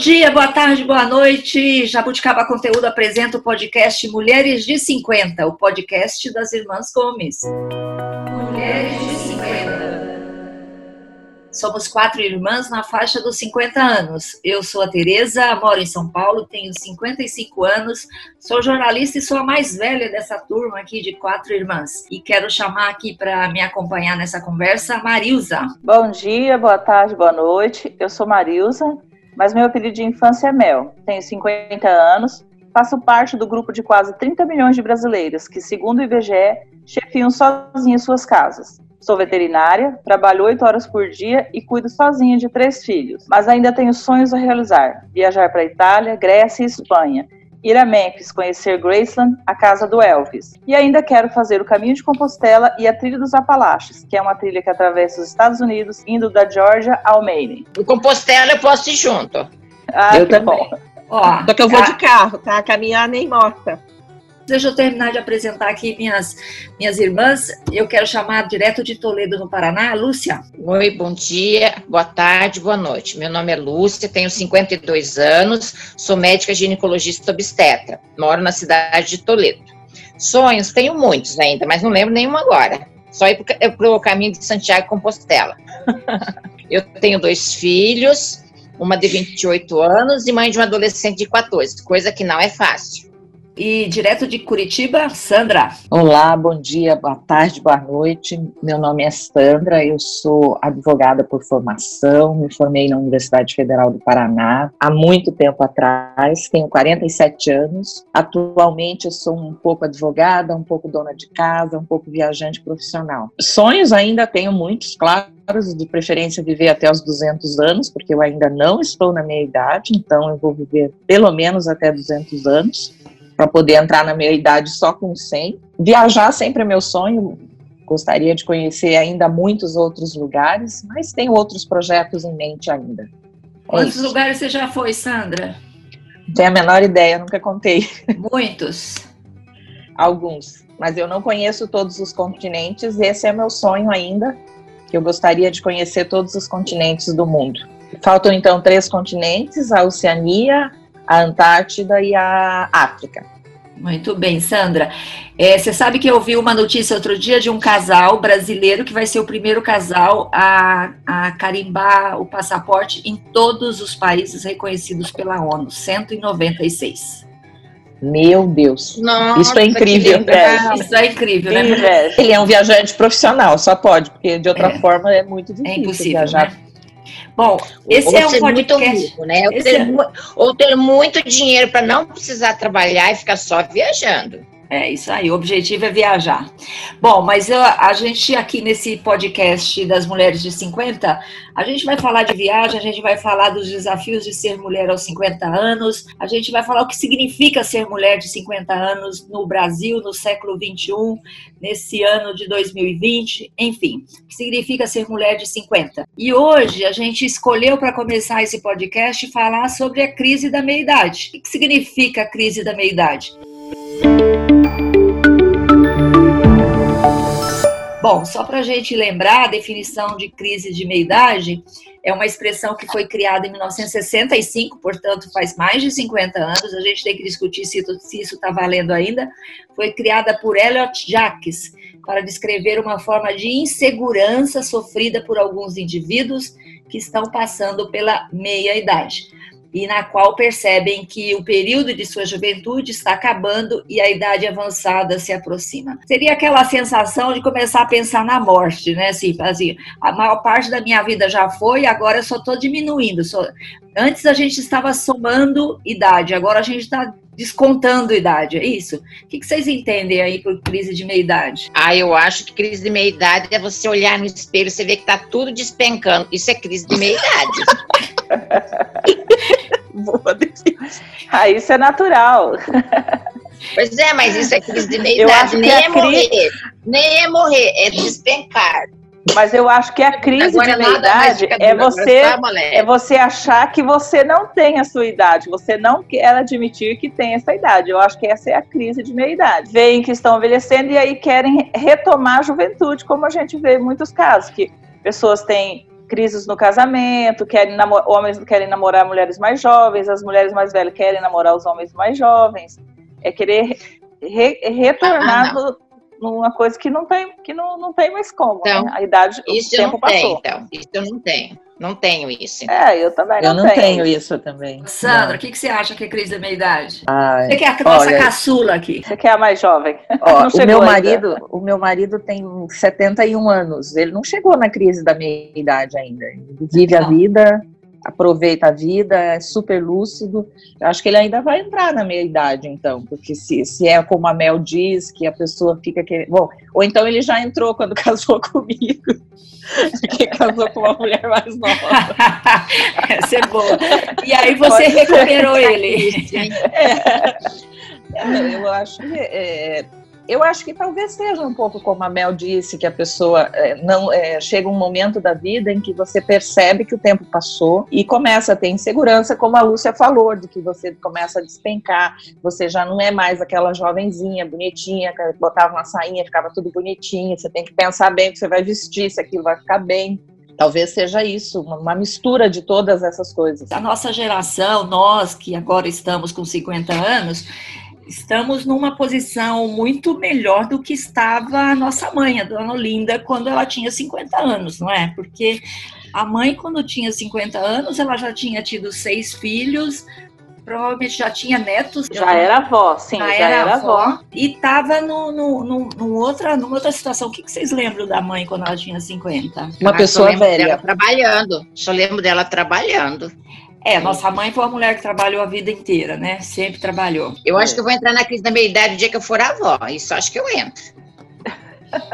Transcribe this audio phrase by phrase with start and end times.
[0.00, 1.84] dia, boa tarde, boa noite.
[1.84, 7.42] Jabuticaba Conteúdo apresenta o podcast Mulheres de 50, o podcast das Irmãs Gomes.
[8.32, 9.90] Mulheres de 50.
[11.52, 14.40] Somos quatro irmãs na faixa dos 50 anos.
[14.42, 18.08] Eu sou a Tereza, moro em São Paulo, tenho 55 anos,
[18.38, 22.06] sou jornalista e sou a mais velha dessa turma aqui de quatro irmãs.
[22.10, 25.60] E quero chamar aqui para me acompanhar nessa conversa a Marilza.
[25.84, 27.94] Bom dia, boa tarde, boa noite.
[28.00, 28.96] Eu sou Marilza,
[29.36, 30.94] mas meu apelido de infância é Mel.
[31.06, 35.98] Tenho 50 anos, faço parte do grupo de quase 30 milhões de brasileiras que, segundo
[35.98, 38.80] o IBGE, chefiam sozinhas suas casas.
[39.00, 43.72] Sou veterinária, trabalho oito horas por dia e cuido sozinha de três filhos, mas ainda
[43.72, 47.26] tenho sonhos a realizar: viajar para Itália, Grécia e Espanha
[47.62, 50.54] ir a Memphis conhecer Graceland, a casa do Elvis.
[50.66, 54.22] E ainda quero fazer o Caminho de Compostela e a Trilha dos Apalaches, que é
[54.22, 57.66] uma trilha que atravessa os Estados Unidos, indo da Georgia ao Maine.
[57.78, 59.48] O Compostela eu posso ir junto.
[59.92, 60.56] Ah, eu que também.
[60.56, 60.70] bom.
[61.10, 61.84] Ó, Só que eu vou a...
[61.84, 62.62] de carro, tá?
[62.62, 63.80] Caminhar nem morta.
[64.50, 66.36] Deixa eu terminar de apresentar aqui minhas,
[66.76, 67.52] minhas irmãs.
[67.70, 70.42] Eu quero chamar direto de Toledo, no Paraná, Lúcia.
[70.58, 73.16] Oi, bom dia, boa tarde, boa noite.
[73.16, 79.18] Meu nome é Lúcia, tenho 52 anos, sou médica ginecologista obstetra, moro na cidade de
[79.18, 79.62] Toledo.
[80.18, 82.88] Sonhos, tenho muitos ainda, mas não lembro nenhum agora.
[83.12, 85.56] Só ir para o caminho de Santiago Compostela.
[86.68, 88.42] eu tenho dois filhos,
[88.80, 92.48] uma de 28 anos e mãe de um adolescente de 14, coisa que não é
[92.48, 93.09] fácil.
[93.56, 95.70] E direto de Curitiba, Sandra.
[95.90, 98.40] Olá, bom dia, boa tarde, boa noite.
[98.62, 103.98] Meu nome é Sandra, eu sou advogada por formação, me formei na Universidade Federal do
[103.98, 108.04] Paraná há muito tempo atrás, tenho 47 anos.
[108.14, 113.30] Atualmente eu sou um pouco advogada, um pouco dona de casa, um pouco viajante profissional.
[113.40, 115.26] Sonhos ainda tenho muitos, claro
[115.76, 119.92] de preferência viver até os 200 anos, porque eu ainda não estou na minha idade,
[119.96, 122.94] então eu vou viver pelo menos até 200 anos
[123.40, 125.58] para poder entrar na minha idade só com 100.
[125.78, 127.38] Viajar sempre é meu sonho,
[127.86, 133.04] gostaria de conhecer ainda muitos outros lugares, mas tenho outros projetos em mente ainda.
[133.04, 133.06] É
[133.66, 135.56] Quantos é lugares você já foi, Sandra?
[136.28, 137.88] Não tenho a menor ideia, nunca contei.
[138.30, 138.96] Muitos?
[139.96, 144.36] Alguns, mas eu não conheço todos os continentes, esse é meu sonho ainda,
[144.90, 147.60] que eu gostaria de conhecer todos os continentes do mundo.
[148.02, 150.70] Faltam então três continentes: a Oceania,
[151.10, 153.26] a Antártida e a África.
[153.76, 154.92] Muito bem, Sandra.
[155.36, 158.92] É, você sabe que eu vi uma notícia outro dia de um casal brasileiro que
[158.92, 165.10] vai ser o primeiro casal a, a carimbar o passaporte em todos os países reconhecidos
[165.10, 167.26] pela ONU 196.
[168.00, 168.96] Meu Deus.
[168.98, 170.24] Nossa, isso é incrível.
[170.28, 170.74] É.
[170.78, 172.14] Isso é incrível, né?
[172.18, 174.78] Ele é um viajante profissional, só pode, porque de outra é.
[174.78, 176.52] forma é muito difícil é impossível, viajar.
[176.52, 176.69] Né?
[177.36, 179.06] Bom, esse ou é um podcast.
[179.06, 179.42] Rico, né?
[179.46, 179.86] Ou ter, é...
[180.36, 184.46] ou ter muito dinheiro para não precisar trabalhar e ficar só viajando.
[184.70, 186.48] É isso aí, o objetivo é viajar.
[187.00, 191.20] Bom, mas eu, a gente aqui nesse podcast das mulheres de 50,
[191.56, 194.88] a gente vai falar de viagem, a gente vai falar dos desafios de ser mulher
[194.88, 199.28] aos 50 anos, a gente vai falar o que significa ser mulher de 50 anos
[199.28, 201.18] no Brasil no século 21,
[201.60, 206.06] nesse ano de 2020, enfim, o que significa ser mulher de 50.
[206.16, 211.32] E hoje a gente escolheu para começar esse podcast falar sobre a crise da meia-idade.
[211.34, 213.32] O que significa a crise da meia-idade?
[218.02, 221.62] Bom, só para a gente lembrar, a definição de crise de meia-idade
[222.02, 226.80] é uma expressão que foi criada em 1965, portanto faz mais de 50 anos, a
[226.80, 227.78] gente tem que discutir se,
[228.18, 229.30] isso está valendo ainda.
[229.76, 231.74] Foi criada por Elliot Jacques
[232.06, 236.56] para descrever uma forma de insegurança sofrida por alguns indivíduos
[236.88, 239.28] que estão passando pela meia-idade
[239.72, 244.46] e na qual percebem que o período de sua juventude está acabando e a idade
[244.46, 245.98] avançada se aproxima.
[246.06, 249.08] Seria aquela sensação de começar a pensar na morte, né?
[249.08, 253.22] Assim, assim a maior parte da minha vida já foi, agora eu só estou diminuindo.
[253.24, 253.46] Só...
[253.96, 258.96] Antes a gente estava somando idade, agora a gente está descontando idade, é isso?
[259.24, 261.70] O que vocês entendem aí por crise de meia-idade?
[261.72, 264.96] Ah, eu acho que crise de meia-idade é você olhar no espelho e você ver
[264.96, 266.28] que tá tudo despencando.
[266.30, 267.62] Isso é crise de meia-idade.
[269.94, 270.38] Boa.
[271.30, 272.52] Ah, isso é natural.
[273.74, 275.56] Pois é, mas isso é crise de meia-idade.
[275.56, 275.92] Nem é cri...
[275.92, 276.50] morrer.
[276.86, 278.84] Nem é morrer, é despencar.
[279.34, 282.22] Mas eu acho que a crise Agora, de meia-idade é você,
[282.72, 287.08] é você achar que você não tem a sua idade, você não quer admitir que
[287.08, 287.90] tem essa idade.
[287.90, 289.70] Eu acho que essa é a crise de meia-idade.
[289.70, 293.82] Veem que estão envelhecendo e aí querem retomar a juventude, como a gente vê em
[293.82, 300.08] muitos casos, que pessoas têm crises no casamento, querem homens querem namorar mulheres mais jovens,
[300.08, 302.76] as mulheres mais velhas querem namorar os homens mais jovens.
[303.22, 303.78] É querer
[304.20, 305.76] re, retornar ah,
[306.20, 308.60] numa coisa que não tem, que não, não tem mais como.
[308.60, 308.92] Então, né?
[308.94, 310.40] A idade, isso o tempo não passou.
[310.40, 310.66] Tenho, então.
[310.72, 311.58] Isso eu não tenho.
[311.80, 312.70] Não tenho isso.
[312.70, 313.74] É, eu também eu não, tenho.
[313.74, 314.82] tenho isso também.
[314.84, 317.04] Sandra, o que, que você acha que é crise da meia-idade?
[317.06, 319.02] Você quer a nossa olha, caçula aqui.
[319.02, 319.96] Você quer a mais jovem.
[320.20, 323.96] Ó, o meu marido, o meu marido tem 71 anos.
[323.96, 326.26] Ele não chegou na crise da meia-idade ainda.
[326.26, 327.06] Ele vive não.
[327.06, 327.62] a vida,
[328.04, 330.48] aproveita a vida, é super lúcido.
[330.80, 334.02] Eu acho que ele ainda vai entrar na meia idade, então, porque se, se é
[334.02, 336.30] como a Mel diz, que a pessoa fica querendo.
[336.30, 339.02] Bom, ou então ele já entrou quando casou comigo,
[340.16, 341.74] que casou com uma mulher mais nova.
[343.08, 343.78] Essa é boa.
[344.24, 346.10] E aí você Pode recuperou ele.
[348.14, 349.14] É, eu acho que.
[349.14, 349.84] É,
[350.30, 353.74] eu acho que talvez seja um pouco como a Mel disse, que a pessoa é,
[353.82, 357.88] não é, chega um momento da vida em que você percebe que o tempo passou
[357.90, 362.16] e começa a ter insegurança, como a Lúcia falou, de que você começa a despencar,
[362.40, 367.36] você já não é mais aquela jovenzinha bonitinha, que botava uma sainha, ficava tudo bonitinho,
[367.36, 370.22] você tem que pensar bem o que você vai vestir, se aquilo vai ficar bem.
[370.56, 373.72] Talvez seja isso, uma mistura de todas essas coisas.
[373.72, 377.46] A nossa geração, nós que agora estamos com 50 anos,
[378.10, 383.48] estamos numa posição muito melhor do que estava a nossa mãe, a dona Olinda, quando
[383.48, 385.12] ela tinha 50 anos, não é?
[385.14, 385.62] Porque
[386.12, 390.04] a mãe, quando tinha 50 anos, ela já tinha tido seis filhos,
[390.64, 392.08] provavelmente já tinha netos.
[392.12, 393.98] Já era avó, sim, já, já era, era, avó.
[393.98, 394.18] avó.
[394.32, 397.28] E estava no, no, no, no, outra, numa outra situação.
[397.28, 399.70] O que, que, vocês lembram da mãe quando ela tinha 50?
[399.80, 400.78] Uma ah, pessoa velha.
[400.78, 401.64] trabalhando.
[401.74, 403.30] Só lembro dela trabalhando.
[403.84, 406.40] É, nossa mãe foi uma mulher que trabalhou a vida inteira, né?
[406.40, 407.34] Sempre trabalhou.
[407.44, 409.40] Eu acho que eu vou entrar na crise da meia-idade o dia que eu for
[409.40, 409.78] avó.
[409.88, 410.82] Isso acho que eu entro.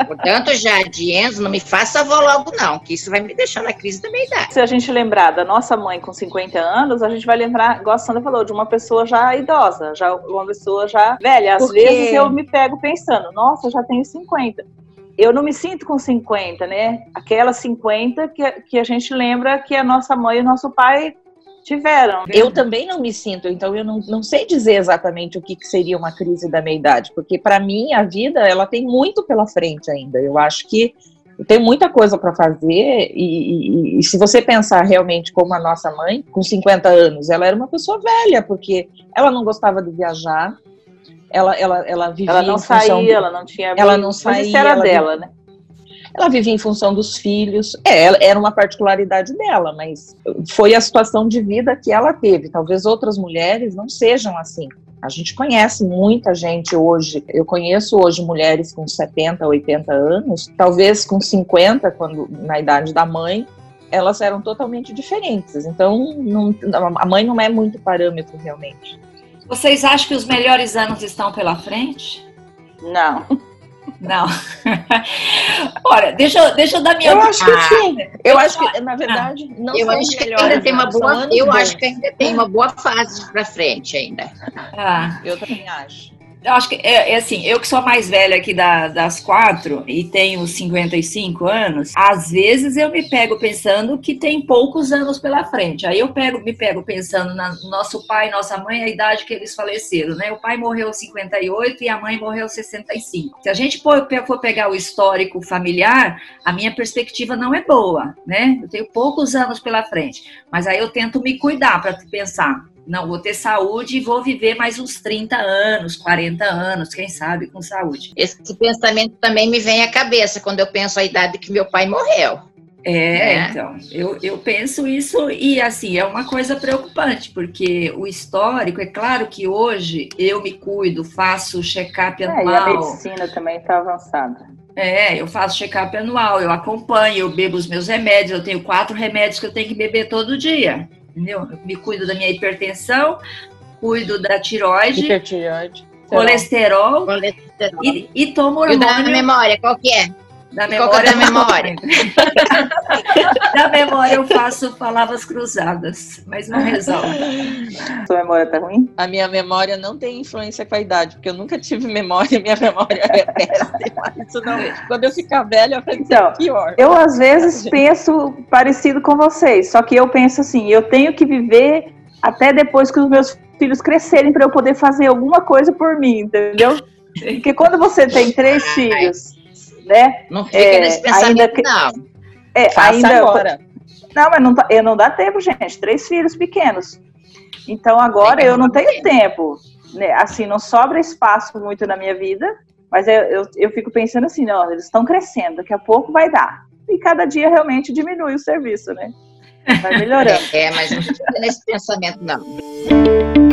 [0.06, 3.62] Portanto, já de Enzo, não me faça avó logo, não, que isso vai me deixar
[3.62, 4.54] na crise da meia-idade.
[4.54, 7.96] Se a gente lembrar da nossa mãe com 50 anos, a gente vai lembrar, igual
[7.96, 11.56] a Sandra falou, de uma pessoa já idosa, já uma pessoa já velha.
[11.56, 11.80] Às Porque...
[11.80, 14.64] vezes eu me pego pensando, nossa, já tenho 50
[15.18, 17.06] eu não me sinto com 50, né?
[17.14, 21.16] Aquela 50 que, que a gente lembra que a nossa mãe e o nosso pai
[21.66, 22.24] tiveram.
[22.28, 25.66] Eu também não me sinto, então eu não, não sei dizer exatamente o que, que
[25.66, 29.90] seria uma crise da meia-idade, porque para mim a vida ela tem muito pela frente
[29.90, 30.20] ainda.
[30.20, 30.94] Eu acho que
[31.48, 35.90] tem muita coisa para fazer e, e, e, se você pensar realmente como a nossa
[35.90, 40.56] mãe, com 50 anos, ela era uma pessoa velha, porque ela não gostava de viajar,
[41.28, 44.56] ela, ela, ela vivia ela não saía, de, ela não tinha ela não saía, isso
[44.56, 45.32] era dela, vivia, né?
[46.16, 47.76] Ela vivia em função dos filhos.
[47.84, 50.16] É, era uma particularidade dela, mas
[50.50, 52.48] foi a situação de vida que ela teve.
[52.48, 54.68] Talvez outras mulheres não sejam assim.
[55.02, 57.22] A gente conhece muita gente hoje.
[57.28, 63.04] Eu conheço hoje mulheres com 70, 80 anos, talvez com 50, quando na idade da
[63.04, 63.46] mãe,
[63.90, 65.66] elas eram totalmente diferentes.
[65.66, 66.54] Então, não,
[66.96, 68.98] a mãe não é muito parâmetro realmente.
[69.46, 72.26] Vocês acham que os melhores anos estão pela frente?
[72.82, 73.26] Não.
[74.00, 74.26] Não.
[75.84, 77.96] Olha, deixa, eu, deixa eu dar minha Eu acho que sim.
[78.24, 81.28] Eu acho que, na verdade, não Eu acho que ainda tem uma boa.
[81.30, 84.30] Eu acho que ainda tem uma boa fase para frente ainda.
[84.76, 86.15] Ah, eu também acho
[86.46, 89.18] eu acho que é, é, assim, eu que sou a mais velha aqui da, das
[89.18, 95.18] quatro e tenho 55 anos, às vezes eu me pego pensando que tem poucos anos
[95.18, 95.84] pela frente.
[95.84, 99.56] Aí eu pego, me pego pensando no nosso pai, nossa mãe, a idade que eles
[99.56, 100.30] faleceram, né?
[100.30, 103.42] O pai morreu aos 58 e a mãe morreu aos 65.
[103.42, 108.14] Se a gente for, for pegar o histórico familiar, a minha perspectiva não é boa,
[108.24, 108.60] né?
[108.62, 113.08] Eu tenho poucos anos pela frente, mas aí eu tento me cuidar para pensar não,
[113.08, 117.60] vou ter saúde e vou viver mais uns 30 anos, 40 anos, quem sabe, com
[117.60, 118.12] saúde.
[118.16, 121.86] Esse pensamento também me vem à cabeça quando eu penso a idade que meu pai
[121.86, 122.38] morreu.
[122.84, 123.48] É, né?
[123.50, 128.86] então, eu, eu penso isso e assim, é uma coisa preocupante, porque o histórico, é
[128.86, 132.48] claro que hoje eu me cuido, faço check-up anual.
[132.48, 134.46] É, e a medicina também está avançada.
[134.76, 138.94] É, eu faço check-up anual, eu acompanho, eu bebo os meus remédios, eu tenho quatro
[138.94, 141.48] remédios que eu tenho que beber todo dia entendeu?
[141.50, 143.18] Eu me cuido da minha hipertensão,
[143.80, 145.86] cuido da tiroide, Hipertiroide.
[146.08, 147.80] colesterol, colesterol.
[147.82, 148.76] E, e tomo hormônio.
[148.76, 150.10] E da memória, qual que é?
[150.56, 151.10] Da memória.
[151.10, 151.76] da memória?
[153.54, 157.76] da memória eu faço palavras cruzadas, mas não resolve.
[158.06, 158.90] Sua memória tá ruim?
[158.96, 162.56] A minha memória não tem influência com a idade, porque eu nunca tive memória, minha
[162.56, 164.14] memória é péssima.
[164.26, 164.74] Isso não é.
[164.88, 166.74] Quando eu ficar velha, vai então, ser pior.
[166.78, 171.26] Eu às vezes penso parecido com vocês, só que eu penso assim, eu tenho que
[171.26, 175.98] viver até depois que os meus filhos crescerem para eu poder fazer alguma coisa por
[175.98, 176.78] mim, entendeu?
[177.20, 179.35] Porque quando você tem três filhos
[179.86, 180.26] né?
[180.28, 182.06] Não fica é, nesse pensamento, ainda, não.
[182.54, 183.60] É, Faça ainda, agora.
[184.14, 185.78] Não, mas não, tá- eu não dá tempo, gente.
[185.78, 187.00] Três filhos pequenos.
[187.68, 189.56] Então agora eu não tenho tempo.
[189.94, 190.12] Né?
[190.12, 192.46] Assim, não sobra espaço muito na minha vida,
[192.90, 196.30] mas eu, eu, eu fico pensando assim, não, eles estão crescendo, daqui a pouco vai
[196.30, 196.66] dar.
[196.88, 199.10] E cada dia realmente diminui o serviço, né?
[199.82, 200.40] Vai melhorando.
[200.52, 203.45] É, mas não fica nesse pensamento, não.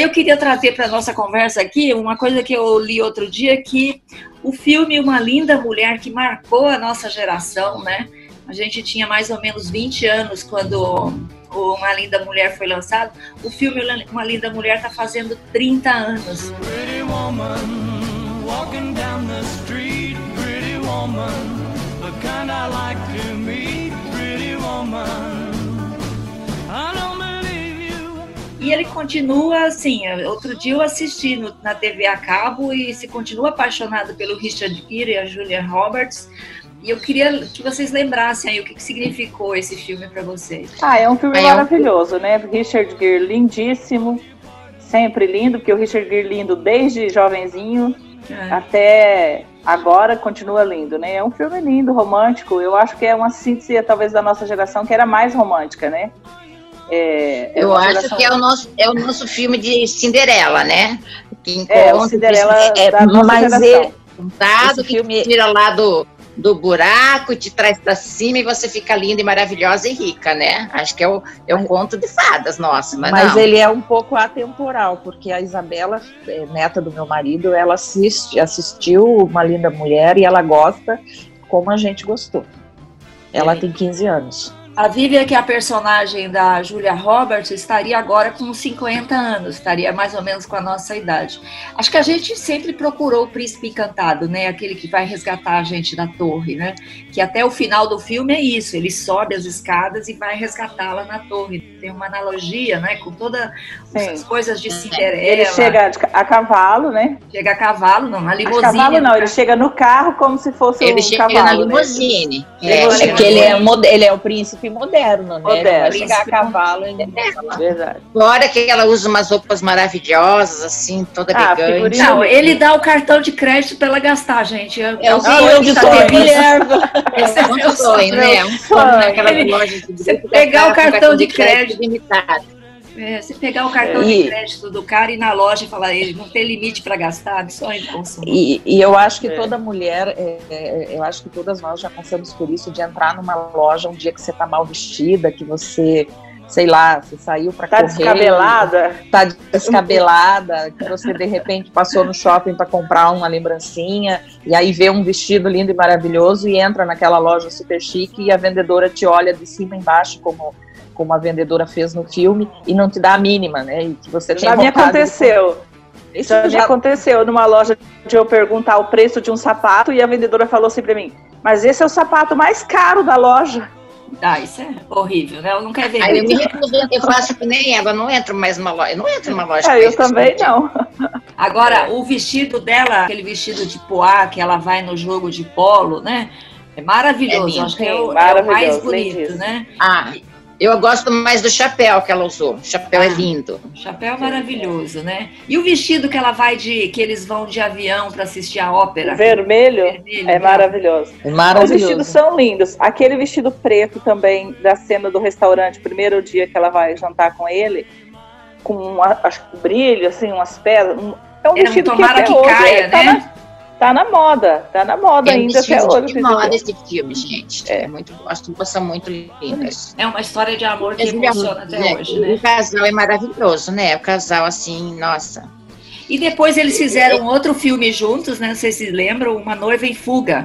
[0.00, 4.02] Eu queria trazer para nossa conversa aqui uma coisa que eu li outro dia que
[4.42, 8.08] o filme Uma Linda Mulher que marcou a nossa geração, né?
[8.46, 11.12] A gente tinha mais ou menos 20 anos quando
[11.50, 13.12] Uma Linda Mulher foi lançado.
[13.42, 13.80] O filme
[14.10, 16.52] Uma Linda Mulher está fazendo 30 anos.
[16.60, 21.30] Pretty woman, walking down the street, pretty woman,
[22.00, 25.52] the kind I like to meet, pretty woman.
[26.68, 27.31] I don't.
[28.62, 30.02] E ele continua assim.
[30.24, 34.74] Outro dia eu assisti no- na TV a cabo e se continua apaixonado pelo Richard
[34.88, 36.30] Gere e a Julia Roberts.
[36.82, 40.72] E eu queria que vocês lembrassem aí o que, que significou esse filme para vocês.
[40.80, 42.36] Ah, é um filme É um- maravilhoso, né?
[42.36, 44.20] Richard Gere lindíssimo,
[44.78, 47.94] sempre lindo, porque o Richard Gere lindo desde jovenzinho
[48.30, 48.52] É.
[48.52, 51.16] até agora continua lindo, né?
[51.16, 52.60] É um filme lindo, romântico.
[52.60, 56.10] Eu acho que é uma síntese, talvez, da nossa geração que era mais romântica, né?
[56.90, 60.98] É, é Eu acho que é o, nosso, é o nosso filme de Cinderela, né?
[61.42, 63.64] Que É, encontra o Cinderela É, da nossa mas geração.
[63.66, 68.42] ele- contado, Esse que filme- tira lá do, do buraco, te traz pra cima e
[68.42, 70.68] você fica linda e maravilhosa e rica, né?
[70.74, 73.40] Acho que é o, é o conto de fadas, nossa, mas, Mas não.
[73.40, 78.38] ele é um pouco atemporal, porque a Isabela, é, neta do meu marido, ela assiste,
[78.38, 81.00] assistiu Uma Linda Mulher e ela gosta
[81.48, 82.44] como a gente gostou.
[83.32, 83.56] Ela É.
[83.56, 84.52] tem 15 anos.
[84.74, 89.92] A Vivian, que é a personagem da Julia Roberts, estaria agora com 50 anos, estaria
[89.92, 91.38] mais ou menos com a nossa idade.
[91.76, 94.46] Acho que a gente sempre procurou o príncipe encantado, né?
[94.46, 96.74] Aquele que vai resgatar a gente da torre, né?
[97.12, 101.04] Que até o final do filme é isso, ele sobe as escadas e vai resgatá-la
[101.04, 101.60] na torre.
[101.78, 102.96] Tem uma analogia, né?
[102.96, 103.50] Com todas
[103.94, 104.24] essas Sim.
[104.26, 105.20] coisas de Cinderela.
[105.20, 107.18] Ele chega a cavalo, né?
[107.30, 108.62] chega a cavalo, não, na limusine.
[108.62, 111.44] cavalo não, ele chega no carro como se fosse Ele um chega cavalo.
[111.44, 111.58] na né?
[111.58, 112.46] limusine.
[112.46, 112.46] Limusine.
[112.62, 115.40] É, É chega que ele é, mode- ele é o príncipe moderno, né?
[115.40, 115.68] Moderno.
[115.68, 116.94] Ele vai chegar a cavalo e
[117.56, 117.98] Verdade.
[118.12, 121.74] Fora que ela usa umas roupas maravilhosas, assim, toda Ah, elegante.
[121.74, 122.04] figurinha.
[122.06, 124.82] Não, ele dá o cartão de crédito para ela gastar, gente.
[124.82, 126.60] É, É o sonho de toda mulher.
[127.14, 128.36] É um sonho, né?
[128.36, 131.80] É um sonho naquela loja de você pegar o cartão de crédito.
[131.80, 132.44] limitado.
[132.96, 135.68] É, você pegar o cartão E- de crédito do cara e ir na loja e
[135.68, 137.56] falar, ele não tem limite para gastar, de
[137.92, 138.26] consumo.
[138.28, 139.34] E, e eu acho que É.
[139.34, 143.14] toda mulher, é, é, eu acho que todas nós já passamos por isso de entrar
[143.16, 146.06] numa loja um dia que você tá mal vestida, que você,
[146.52, 148.92] sei lá, você saiu para Tá correr, descabelada.
[149.10, 154.70] tá descabelada, que você de repente passou no shopping para comprar uma lembrancinha e aí
[154.72, 158.88] vê um vestido lindo e maravilhoso e entra naquela loja super chique e a vendedora
[158.88, 160.54] te olha de cima embaixo como
[160.94, 163.82] como a vendedora fez no filme e não te dá a mínima, né?
[163.82, 165.56] E que você Já me vontade de- aconteceu.
[166.14, 169.90] Isso Já me já aconteceu numa loja de eu perguntar o preço de um sapato
[169.90, 171.10] e a vendedora falou assim pra mim:
[171.42, 173.70] Mas esse é o sapato mais caro da loja.
[174.20, 175.52] Ah, isso é horrível, né?
[175.52, 176.02] Eu não quero ver.
[176.02, 178.92] Aí eu me recuso, eu faço que nem ela, não entro mais numa loja.
[178.92, 179.68] Eu não entro numa loja.
[179.68, 180.44] É, com eu esse também tipo.
[180.44, 180.70] não.
[181.36, 186.00] Agora, o vestido dela, aquele vestido de poá que ela vai no jogo de polo,
[186.00, 186.30] né?
[186.76, 187.48] É maravilhoso.
[187.48, 189.66] É lindo, Acho que é o, é o mais bonito, né?
[189.78, 190.12] Ah,
[190.64, 192.54] eu gosto mais do chapéu que ela usou.
[192.54, 193.10] O chapéu é Ah.
[193.10, 193.60] lindo.
[193.74, 195.30] O chapéu é maravilhoso, né?
[195.48, 196.88] E o vestido que ela vai de.
[196.88, 199.14] que eles vão de avião para assistir a ópera.
[199.14, 200.38] Vermelho Vermelho, é né?
[200.38, 201.12] maravilhoso.
[201.24, 201.74] é Os maravilhoso.
[201.78, 202.76] vestidos são lindos.
[202.78, 207.48] Aquele vestido preto também da cena do restaurante, primeiro dia que ela vai jantar com
[207.48, 207.86] ele,
[208.62, 210.96] com uma, acho que brilho, assim, umas pedras.
[210.98, 211.14] um-
[211.44, 213.04] é um É, vestido que tomara até que hoje caia, tá, né?
[213.04, 213.31] na,
[213.82, 216.02] tá na moda, tá na moda É ainda até hoje.
[216.02, 216.22] vestido.
[216.22, 217.64] moda esse filme, gente.
[217.70, 219.92] É, muito, as duas são muito lindas.
[219.98, 222.34] É uma história de amor que Mas, emociona até né, hoje, né?
[222.34, 223.96] O casal é maravilhoso, né?
[223.96, 225.50] O casal, assim, nossa.
[226.08, 228.48] E depois eles fizeram outro filme juntos, né?
[228.48, 230.44] Não sei se lembram, Uma Noiva em Fuga.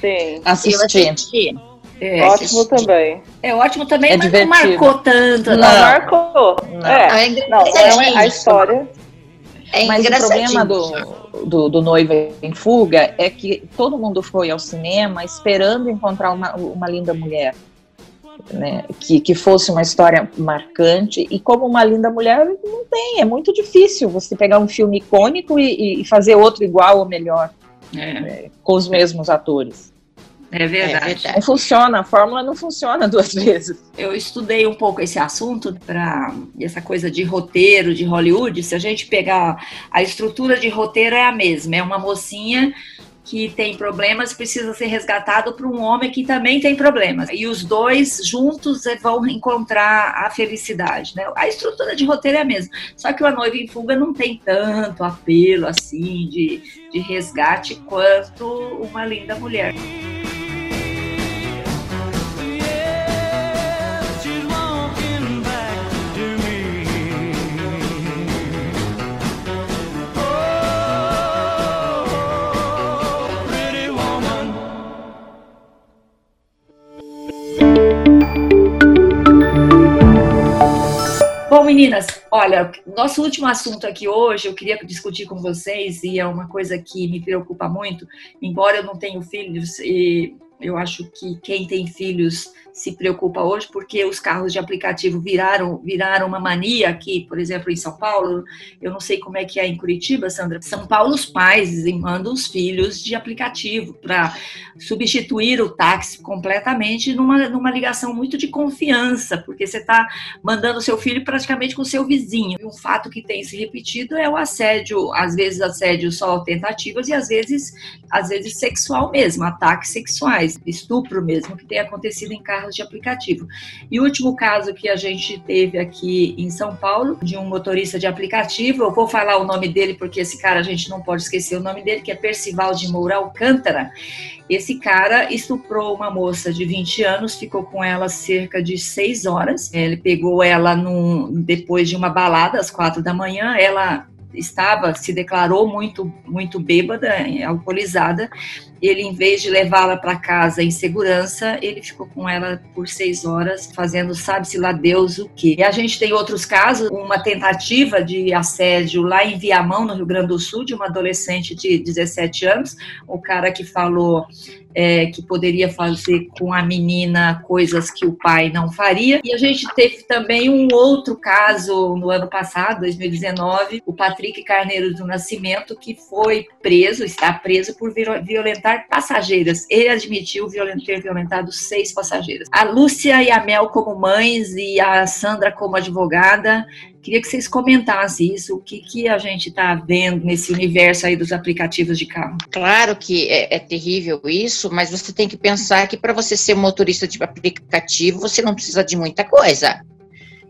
[0.00, 1.08] Sim, Eu Assisti.
[1.08, 1.54] assisti.
[2.00, 3.22] É, ótimo também.
[3.44, 4.50] é ótimo também, É mas divertido.
[4.52, 5.50] não marcou tanto.
[5.50, 5.80] Não, né?
[5.80, 6.56] marcou.
[6.72, 6.84] Não.
[6.90, 7.26] É.
[7.26, 8.88] É Não, não é a história.
[9.72, 14.50] É Mas o problema do, do, do Noiva em Fuga é que todo mundo foi
[14.50, 17.54] ao cinema esperando encontrar uma, uma linda mulher.
[18.50, 23.24] Né, que, que fosse uma história marcante, e como uma linda mulher, não tem, é
[23.24, 27.50] muito difícil você pegar um filme icônico e, e fazer outro igual ou melhor,
[27.94, 29.91] É, com os mesmos atores.
[30.52, 31.06] É É verdade.
[31.06, 31.34] verdade.
[31.34, 33.82] Não funciona, a fórmula não funciona duas vezes.
[33.96, 38.62] Eu estudei um pouco esse assunto para essa coisa de roteiro de Hollywood.
[38.62, 39.56] Se a gente pegar
[39.90, 42.72] a estrutura de roteiro é a mesma, é uma mocinha
[43.24, 47.28] que tem problemas precisa ser resgatado por um homem que também tem problemas.
[47.32, 51.14] E os dois juntos vão encontrar a felicidade.
[51.14, 51.24] Né?
[51.36, 52.72] A estrutura de roteiro é a mesma.
[52.96, 57.76] Só que o A Noiva em Fuga não tem tanto apelo assim de, de resgate
[57.86, 58.44] quanto
[58.80, 59.72] uma linda mulher.
[81.74, 86.46] Meninas, olha, nosso último assunto aqui hoje, eu queria discutir com vocês, e é uma
[86.46, 88.06] coisa que me preocupa muito,
[88.42, 90.36] embora eu não tenha filhos, e
[90.68, 95.78] eu acho que quem tem filhos se preocupa hoje, porque os carros de aplicativo viraram,
[95.84, 98.44] viraram uma mania aqui, por exemplo, em São Paulo,
[98.80, 102.32] eu não sei como é que é em Curitiba, Sandra, São Paulo os pais mandam
[102.32, 104.34] os filhos de aplicativo para
[104.78, 110.08] substituir o táxi completamente numa, numa ligação muito de confiança, porque você está
[110.42, 112.58] mandando seu filho praticamente com seu vizinho.
[112.58, 117.08] E um fato que tem se repetido é o assédio, às vezes assédio só tentativas
[117.08, 117.72] e às vezes,
[118.10, 123.46] às vezes sexual mesmo, ataques sexuais, estupro mesmo, que tem acontecido em carros de aplicativo.
[123.90, 127.98] E o último caso que a gente teve aqui em São Paulo, de um motorista
[127.98, 131.22] de aplicativo, eu vou falar o nome dele porque esse cara a gente não pode
[131.22, 133.90] esquecer o nome dele, que é Percival de Moura Alcântara.
[134.48, 139.72] Esse cara estuprou uma moça de 20 anos, ficou com ela cerca de seis horas.
[139.72, 143.56] Ele pegou ela num, depois de uma balada às quatro da manhã.
[143.56, 147.14] Ela estava, se declarou muito, muito bêbada,
[147.46, 148.30] alcoolizada.
[148.82, 153.24] Ele, em vez de levá-la para casa em segurança, ele ficou com ela por seis
[153.24, 155.54] horas, fazendo sabe-se lá Deus o quê.
[155.58, 160.06] E a gente tem outros casos, uma tentativa de assédio lá em Viamão, no Rio
[160.06, 164.26] Grande do Sul, de uma adolescente de 17 anos, o cara que falou
[164.74, 169.20] é, que poderia fazer com a menina coisas que o pai não faria.
[169.24, 174.94] E a gente teve também um outro caso no ano passado, 2019, o Patrick Carneiro
[174.94, 179.66] do Nascimento, que foi preso, está preso por violentar passageiras.
[179.70, 180.48] Ele admitiu
[180.84, 182.48] ter violentado seis passageiras.
[182.52, 186.66] A Lúcia e a Mel como mães e a Sandra como advogada.
[187.02, 191.16] Queria que vocês comentassem isso, o que, que a gente está vendo nesse universo aí
[191.16, 192.38] dos aplicativos de carro.
[192.50, 196.54] Claro que é, é terrível isso, mas você tem que pensar que para você ser
[196.54, 199.80] motorista de aplicativo, você não precisa de muita coisa.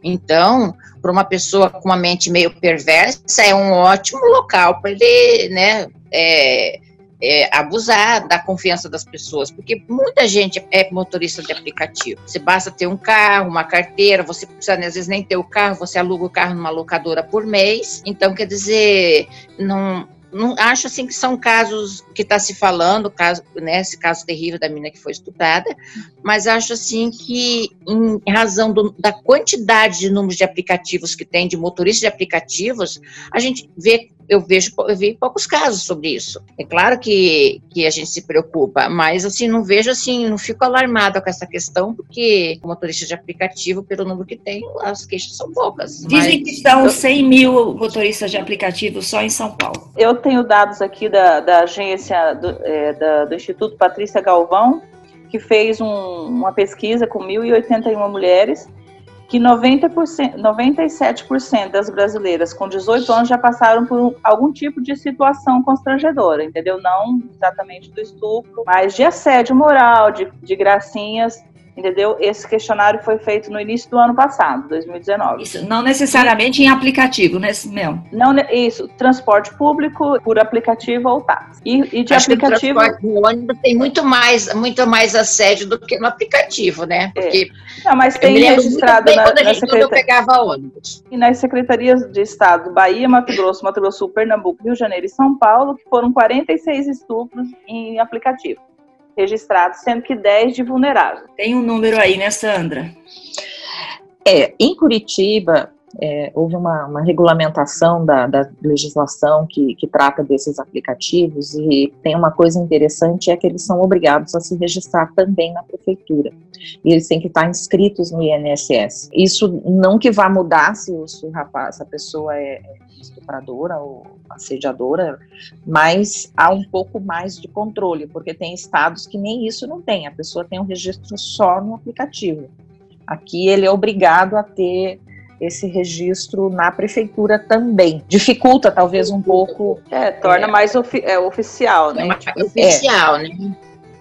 [0.05, 5.49] Então, para uma pessoa com uma mente meio perversa, é um ótimo local para ele,
[5.55, 6.81] né, é,
[7.23, 12.21] é, abusar da confiança das pessoas, porque muita gente é motorista de aplicativo.
[12.27, 15.77] Você basta ter um carro, uma carteira, você precisa às vezes nem ter o carro,
[15.77, 18.03] você aluga o carro numa locadora por mês.
[18.05, 23.43] Então, quer dizer, não, não acho assim que são casos que está se falando, caso,
[23.55, 25.77] né, esse caso terrível da menina que foi estuprada,
[26.25, 31.47] mas acho assim que em razão do, da quantidade de números de aplicativos que tem,
[31.47, 36.41] de motoristas de aplicativos, a gente vê eu vejo eu vi poucos casos sobre isso.
[36.59, 40.65] É claro que, que a gente se preocupa, mas assim não vejo assim, não fico
[40.65, 45.37] alarmada com essa questão porque o motorista de aplicativo, pelo número que tem, as queixas
[45.37, 45.99] são poucas.
[46.07, 49.91] Dizem mas- que são 100 mil motoristas de aplicativo só em São Paulo.
[49.97, 54.83] Eu tenho dados aqui da, da agência do, é, da- do Instituto Patrícia Galvão,
[55.31, 58.69] que fez um- uma pesquisa com 1.081 mulheres,
[59.33, 64.95] que 90%, 97% das brasileiras com 18 anos já passaram por um- algum tipo de
[64.95, 66.79] situação constrangedora, entendeu?
[66.83, 71.42] Não exatamente do estupro, mas de assédio moral, de, de gracinhas,
[71.77, 72.17] entendeu?
[72.21, 75.43] Esse questionário foi feito no início do ano passado, 2019.
[75.43, 77.99] Isso, não necessariamente em aplicativo, né, Mel?
[78.13, 81.61] Não, isso, transporte público por aplicativo ou táxi.
[81.65, 82.79] E, e de Acho que no aplicativo.
[82.79, 87.11] transporte no ônibus tem muito mais, muito mais assédio do que no aplicativo, né?
[87.15, 87.51] Porque
[87.85, 91.03] Não, mas tem registrado na, quando, a na gente, quando eu pegava ônibus.
[91.11, 94.79] e nas secretarias de Estado Bahia, Mato Grosso, Mato Grosso do Sul, Pernambuco, Rio de
[94.79, 98.61] Janeiro e São Paulo, que foram 46 estupros em aplicativo
[99.16, 101.29] registrados, sendo que 10 de vulnerável.
[101.37, 102.90] Tem um número aí, né, Sandra?
[104.27, 110.59] É, em Curitiba, é, houve uma, uma regulamentação da, da legislação que, que trata desses
[110.59, 115.52] aplicativos e tem uma coisa interessante é que eles são obrigados a se registrar também
[115.52, 116.33] na prefeitura
[116.85, 119.11] e eles têm que estar inscritos no INSS.
[119.12, 122.62] Isso não que vá mudar se o, se rapaz, a pessoa é
[123.00, 125.18] estupradora ou assediadora,
[125.66, 130.07] mas há um pouco mais de controle, porque tem estados que nem isso não tem,
[130.07, 132.48] a pessoa tem um registro só no aplicativo.
[133.07, 135.00] Aqui ele é obrigado a ter
[135.42, 138.02] esse registro na prefeitura também.
[138.07, 139.81] Dificulta talvez um pouco.
[139.90, 140.50] É, torna É.
[140.50, 142.02] mais ofi- é, oficial, né?
[142.02, 143.28] É mais oficial, né?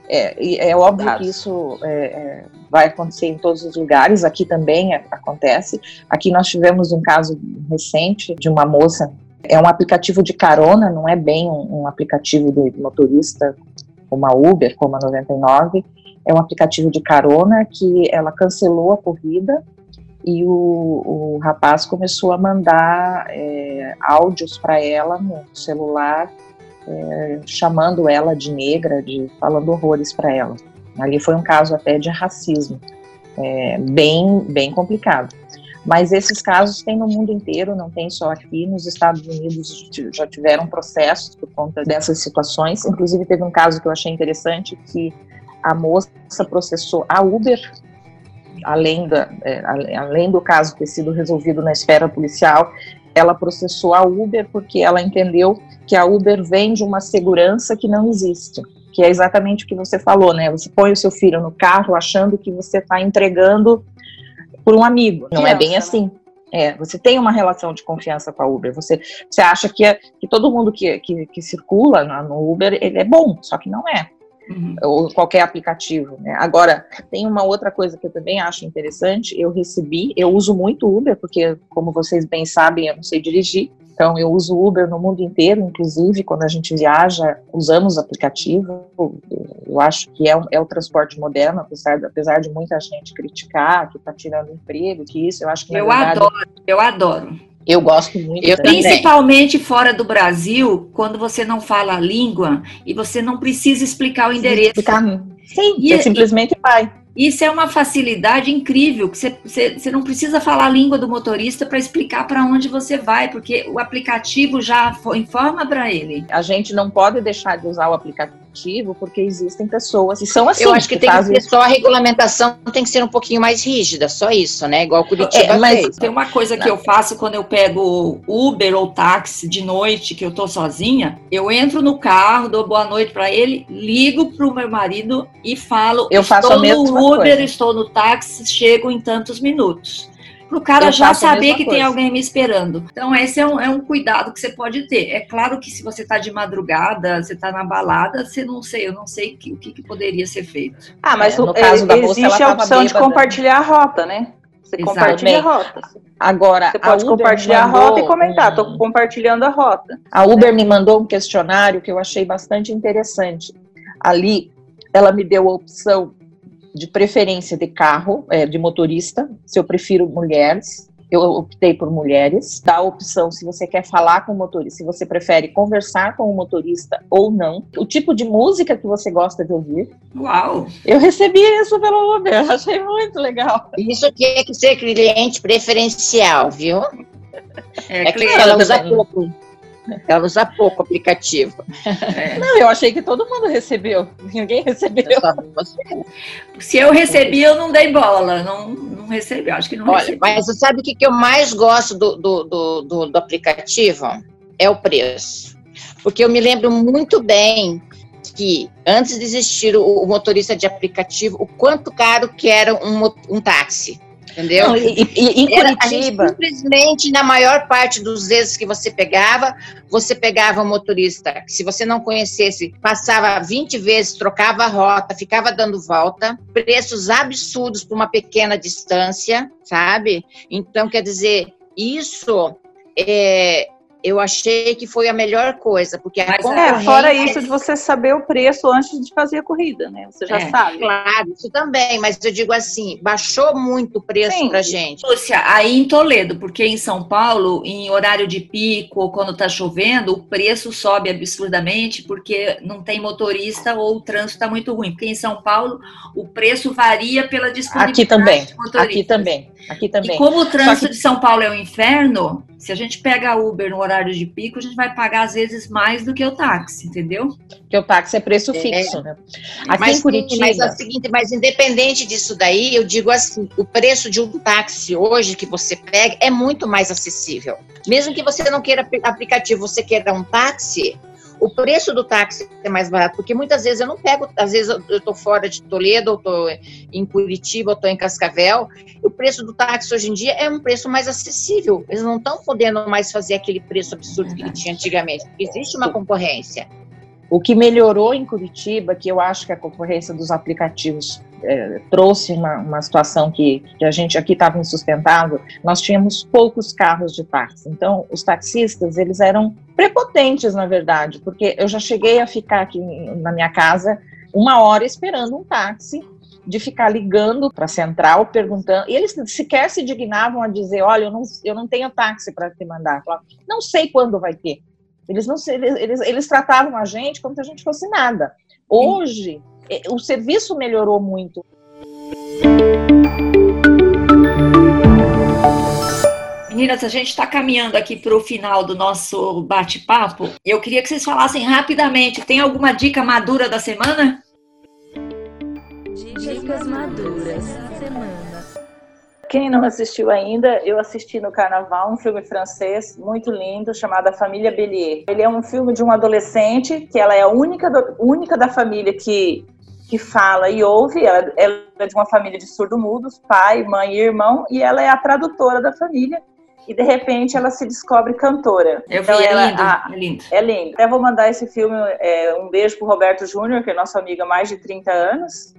[0.07, 4.93] É, é óbvio que isso é, é, vai acontecer em todos os lugares, aqui também
[4.93, 5.79] é- acontece.
[6.09, 9.11] Aqui nós tivemos um caso recente de uma moça,
[9.43, 13.55] é um aplicativo de carona, não é bem um, um aplicativo de motorista
[14.09, 15.83] como a Uber, como a 99,
[16.27, 19.63] é um aplicativo de carona que ela cancelou a corrida
[20.25, 26.31] e o, o rapaz começou a mandar é, áudios para ela no celular
[26.87, 30.55] é, chamando ela de negra, de falando horrores para ela.
[30.99, 32.79] Ali foi um caso até de racismo,
[33.37, 35.35] é, bem, bem complicado.
[35.85, 38.67] Mas esses casos tem no mundo inteiro, não tem só aqui.
[38.67, 42.85] Nos Estados Unidos já tiveram processos por conta dessas situações.
[42.85, 45.11] Inclusive teve um caso que eu achei interessante que
[45.63, 46.11] a moça
[46.47, 47.59] processou a Uber,
[48.63, 49.63] além, da, é,
[49.97, 52.71] além do caso ter sido resolvido na esfera policial,
[53.13, 58.09] ela processou a Uber porque ela entendeu que a Uber vende uma segurança que não
[58.09, 58.61] existe,
[58.93, 60.49] que é exatamente o que você falou, né?
[60.51, 63.83] Você põe o seu filho no carro achando que você está entregando
[64.63, 65.27] por um amigo.
[65.31, 66.11] Não é bem Criança, assim.
[66.53, 68.73] É, você tem uma relação de confiança com a Uber.
[68.73, 72.77] Você, você acha que, é- que todo mundo que, que, que circula na- no Uber
[72.81, 74.09] ele é bom, só que não é
[74.51, 74.75] Uhum.
[74.83, 76.17] ou qualquer aplicativo.
[76.19, 76.35] Né?
[76.39, 79.39] Agora, tem uma outra coisa que eu também acho interessante.
[79.39, 83.71] Eu recebi, eu uso muito Uber, porque, como vocês bem sabem, eu não sei dirigir.
[83.93, 88.85] Então, eu uso Uber no mundo inteiro, inclusive quando a gente viaja, usamos aplicativo.
[89.67, 93.13] Eu acho que é, o- é o transporte moderno, apesar, de- apesar de muita gente
[93.13, 96.35] criticar que está tirando emprego, que isso, eu acho que Eu verdade, adoro,
[96.65, 97.39] eu adoro.
[97.67, 98.45] Eu gosto muito.
[98.47, 98.81] Eu também.
[98.81, 104.29] Principalmente fora do Brasil, quando você não fala a língua e você não precisa explicar
[104.29, 104.75] o endereço.
[104.75, 105.01] Ficar-
[105.45, 106.91] Sim, E- você simplesmente vai.
[107.13, 111.09] Isso é uma facilidade incrível, que você, você, você não precisa falar a língua do
[111.09, 116.23] motorista para explicar para onde você vai, porque o aplicativo já fo- informa para ele.
[116.29, 118.39] A gente não pode deixar de usar o aplicativo
[118.99, 120.63] porque existem pessoas que são assim.
[120.63, 123.63] Eu acho que tem que ser só a regulamentação tem que ser um pouquinho mais
[123.63, 124.83] rígida, só isso, né?
[124.83, 125.95] Igual Curitiba É, mas- fez.
[125.97, 130.25] Tem uma coisa que eu faço quando eu pego Uber ou táxi de noite, que
[130.25, 134.69] eu tô sozinha, eu entro no carro, dou boa noite para ele, ligo pro meu
[134.69, 137.43] marido e falo: Eu faço estou a mesma no Uber, coisa.
[137.43, 140.10] estou no táxi, chego em tantos minutos.
[140.51, 141.85] Pro cara Eu já saber que tem coisa.
[141.85, 142.83] alguém me esperando.
[142.91, 145.09] Então, esse é um, é um cuidado que você pode ter.
[145.11, 148.85] É claro que se você tá de madrugada, você tá na balada, você não sei,
[148.85, 150.93] eu não sei que- o que, que poderia ser feito.
[151.01, 153.59] Ah, mas É, o- no caso é, da moça, existe ela a opção de compartilhar
[153.59, 154.33] a rota, né?
[154.61, 154.89] Você Exato.
[154.99, 155.81] compartilha a rota.
[156.19, 158.51] Agora, Você pode Uber compartilhar a rota e comentar.
[158.51, 160.01] um- Tô compartilhando a rota.
[160.11, 163.53] A Uber me mandou um questionário que eu achei bastante interessante.
[164.01, 164.51] Ali,
[164.93, 166.13] ela me deu a opção
[166.73, 170.89] de preferência de carro, é, de motorista, se eu prefiro mulheres.
[171.09, 172.61] Eu optei por mulheres.
[172.63, 176.31] Dá a opção se você quer falar com o motorista, se você prefere conversar com
[176.31, 177.65] o motorista ou não.
[177.77, 179.89] O tipo de música que você gosta de ouvir.
[180.15, 180.67] Uau!
[180.85, 183.69] Eu recebi isso pelo Uber, achei muito legal.
[183.77, 186.81] Isso tinha que ser cliente preferencial, viu?
[187.89, 188.95] É, É que cliente, ela usa também.
[188.95, 189.29] pouco.
[190.07, 191.63] Ela usa pouco aplicativo.
[192.15, 192.37] é.
[192.39, 194.07] Não, eu achei que todo mundo recebeu.
[194.33, 195.19] Ninguém recebeu.
[195.55, 195.77] Você.
[196.59, 198.43] Se eu recebi, eu não dei bola.
[198.43, 200.17] Não, não recebi, acho que não Olha, recebi.
[200.21, 204.05] mas você sabe o que, que eu mais gosto do, do, do, do- do aplicativo?
[204.59, 205.57] É o preço.
[206.03, 207.81] Porque eu me lembro muito bem
[208.35, 213.03] que antes de existir o, o motorista de aplicativo, o quanto caro que era um,
[213.29, 213.99] um táxi.
[214.31, 214.69] Entendeu?
[214.69, 219.55] Não, e, e- em Era- Curitiba, simplesmente, na maior parte dos vezes que você pegava,
[219.89, 225.13] você pegava um motorista que, se você não conhecesse, passava 20 vezes, trocava a rota,
[225.15, 230.23] ficava dando volta, preços absurdos por uma pequena distância, sabe?
[230.49, 232.55] Então, quer dizer, isso
[232.97, 233.67] é,
[234.03, 236.79] eu achei que foi a melhor coisa, porque a Mas, é, concorrência...
[236.81, 240.07] fora isso de você saber o preço antes de fazer a corrida, né?
[240.11, 240.79] Você já É, sabe.
[240.79, 244.49] Claro, isso também, mas eu digo assim, baixou muito o preço Sim.
[244.49, 245.05] pra gente.
[245.05, 249.47] Lúcia, aí em Toledo, porque em São Paulo, em horário de pico ou quando tá
[249.49, 254.91] chovendo, o preço sobe absurdamente porque não tem motorista ou o trânsito tá muito ruim.
[254.91, 255.79] Porque em São Paulo
[256.15, 258.41] o preço varia pela disponibilidade aqui também,
[258.81, 260.17] aqui também, aqui E também.
[260.17, 263.71] como o trânsito que- de São Paulo é um inferno, se a gente pega Uber
[263.71, 266.87] no horário de pico, a gente vai pagar às vezes mais do que o táxi,
[266.87, 267.35] entendeu?
[267.49, 268.53] Porque o táxi é preço É.
[268.53, 269.15] fixo, né?
[269.67, 273.49] Aqui mas, em Curitiba, mas é o seguinte, mas independente disso daí, eu digo assim,
[273.57, 277.57] o preço de um táxi hoje que você pega é muito mais acessível.
[277.87, 280.95] Mesmo que você não queira apli- aplicativo, você queira um táxi,
[281.41, 284.69] o preço do táxi é mais barato, porque muitas vezes eu não pego, às vezes
[284.69, 286.49] eu estou fora de Toledo, ou estou
[286.93, 288.69] em Curitiba, ou estou em Cascavel,
[289.01, 291.83] o preço do táxi hoje em dia é um preço mais acessível.
[291.89, 296.67] Eles não estão podendo mais fazer aquele preço absurdo que tinha antigamente, existe uma concorrência.
[297.27, 302.33] O que melhorou em Curitiba, que eu acho que a concorrência dos aplicativos é, trouxe
[302.33, 307.23] uma, uma situação que, que a gente aqui estava insustentável, nós tínhamos poucos carros de
[307.23, 307.69] táxi.
[307.69, 312.79] Então, os taxistas, eles eram prepotentes, na verdade, porque eu já cheguei a ficar aqui
[312.79, 313.99] na minha casa
[314.33, 316.01] uma hora esperando um táxi,
[316.45, 321.05] de ficar ligando para a central, perguntando, e eles sequer se dignavam a dizer, olha,
[321.05, 323.03] eu não, eu não tenho táxi para te mandar.
[323.47, 324.59] não sei quando vai ter.
[325.07, 328.31] Eles não eles, eles tratavam a gente como se a gente fosse nada.
[328.69, 329.41] Hoje,
[329.89, 331.45] o serviço melhorou muito.
[336.49, 340.29] Meninas, a gente está caminhando aqui para o final do nosso bate-papo.
[340.45, 342.21] Eu queria que vocês falassem rapidamente.
[342.25, 344.21] Tem alguma dica madura da semana?
[346.19, 348.21] Dicas maduras da semana.
[349.31, 354.11] Quem não assistiu ainda, eu assisti no Carnaval um filme francês muito lindo chamado A
[354.11, 355.05] Família Bélier.
[355.07, 358.49] Ele é um filme de uma adolescente que ela é a única, do, única da
[358.49, 359.45] família que,
[359.91, 361.05] que fala e ouve.
[361.05, 364.87] Ela, ela é de uma família de surdo-mudos, pai, mãe e irmão, e ela é
[364.87, 366.23] a tradutora da família
[366.65, 368.85] e de repente ela se descobre cantora.
[368.89, 370.23] Eu então, vi, é, lindo, a, é lindo.
[370.31, 370.73] É lindo.
[370.75, 374.23] Até vou mandar esse filme, é, um beijo pro Roberto Júnior, que é nosso amigo
[374.23, 375.53] há mais de 30 anos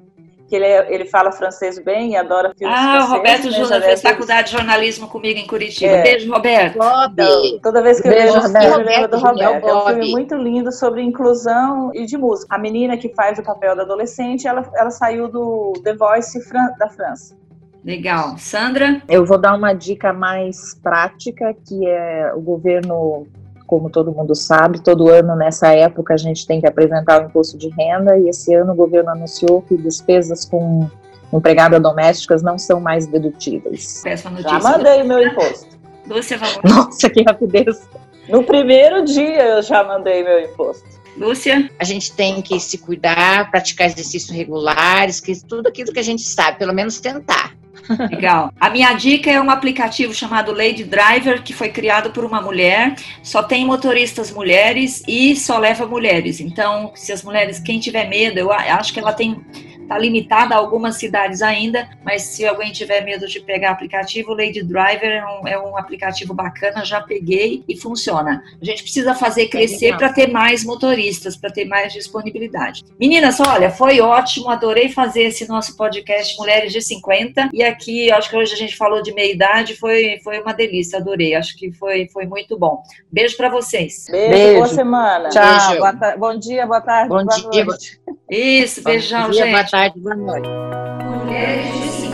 [0.52, 3.52] que ele, é, ele fala francês bem e adora filmes Ah, o Roberto né?
[3.52, 5.92] Júnior fez faculdade de jornalismo comigo em Curitiba.
[5.92, 6.02] É.
[6.02, 6.76] Beijo, Roberto.
[6.76, 7.16] Bob.
[7.62, 9.66] Toda vez que Beijo, eu vejo Roberto, eu lembro do Roberto.
[9.66, 12.54] É um filme muito lindo sobre inclusão e de música.
[12.54, 16.38] A menina que faz o papel da adolescente, ela, ela saiu do The Voice
[16.78, 17.34] da França.
[17.82, 18.36] Legal.
[18.36, 19.00] Sandra?
[19.08, 23.26] Eu vou dar uma dica mais prática, que é o governo
[23.72, 27.56] como todo mundo sabe, todo ano nessa época a gente tem que apresentar o imposto
[27.56, 30.90] de renda e esse ano o governo anunciou que despesas com
[31.32, 34.02] empregada domésticas não são mais dedutíveis.
[34.04, 35.68] Já mandei o meu imposto.
[36.06, 36.62] Lúcia, favor.
[36.62, 37.88] Nossa, que rapidez.
[38.28, 40.87] No primeiro dia eu já mandei meu imposto.
[41.16, 41.70] Lúcia?
[41.78, 46.24] A gente tem que se cuidar, praticar exercícios regulares, que tudo aquilo que a gente
[46.24, 47.56] sabe, pelo menos tentar.
[48.11, 48.52] Legal.
[48.61, 52.94] A minha dica é um aplicativo chamado Lady Driver, que foi criado por uma mulher.
[53.22, 56.40] Só tem motoristas mulheres e só leva mulheres.
[56.40, 59.42] Então, se as mulheres, quem tiver medo, eu acho que ela tem
[59.82, 64.34] Está limitada a algumas cidades ainda, mas se alguém tiver medo de pegar aplicativo, o
[64.34, 68.42] Lady Driver é um, é um aplicativo bacana, já peguei e funciona.
[68.60, 72.84] A gente precisa fazer crescer para ter mais motoristas, para ter mais disponibilidade.
[72.98, 78.30] Meninas, olha, foi ótimo, adorei fazer esse nosso podcast Mulheres de 50 e aqui, acho
[78.30, 81.72] que hoje a gente falou de meia idade, foi, foi uma delícia, adorei, acho que
[81.72, 82.82] foi, foi muito bom.
[83.10, 84.06] Beijo para vocês.
[84.10, 85.28] Beijo, Beijo, boa semana.
[85.28, 85.70] Tchau.
[85.70, 86.18] Beijo.
[86.18, 87.64] Bom dia, boa tarde, bom boa dia.
[87.64, 88.00] noite.
[88.30, 90.48] Isso, beijão, bom dia, gente tarde, boa noite.
[91.02, 92.12] Mulheres de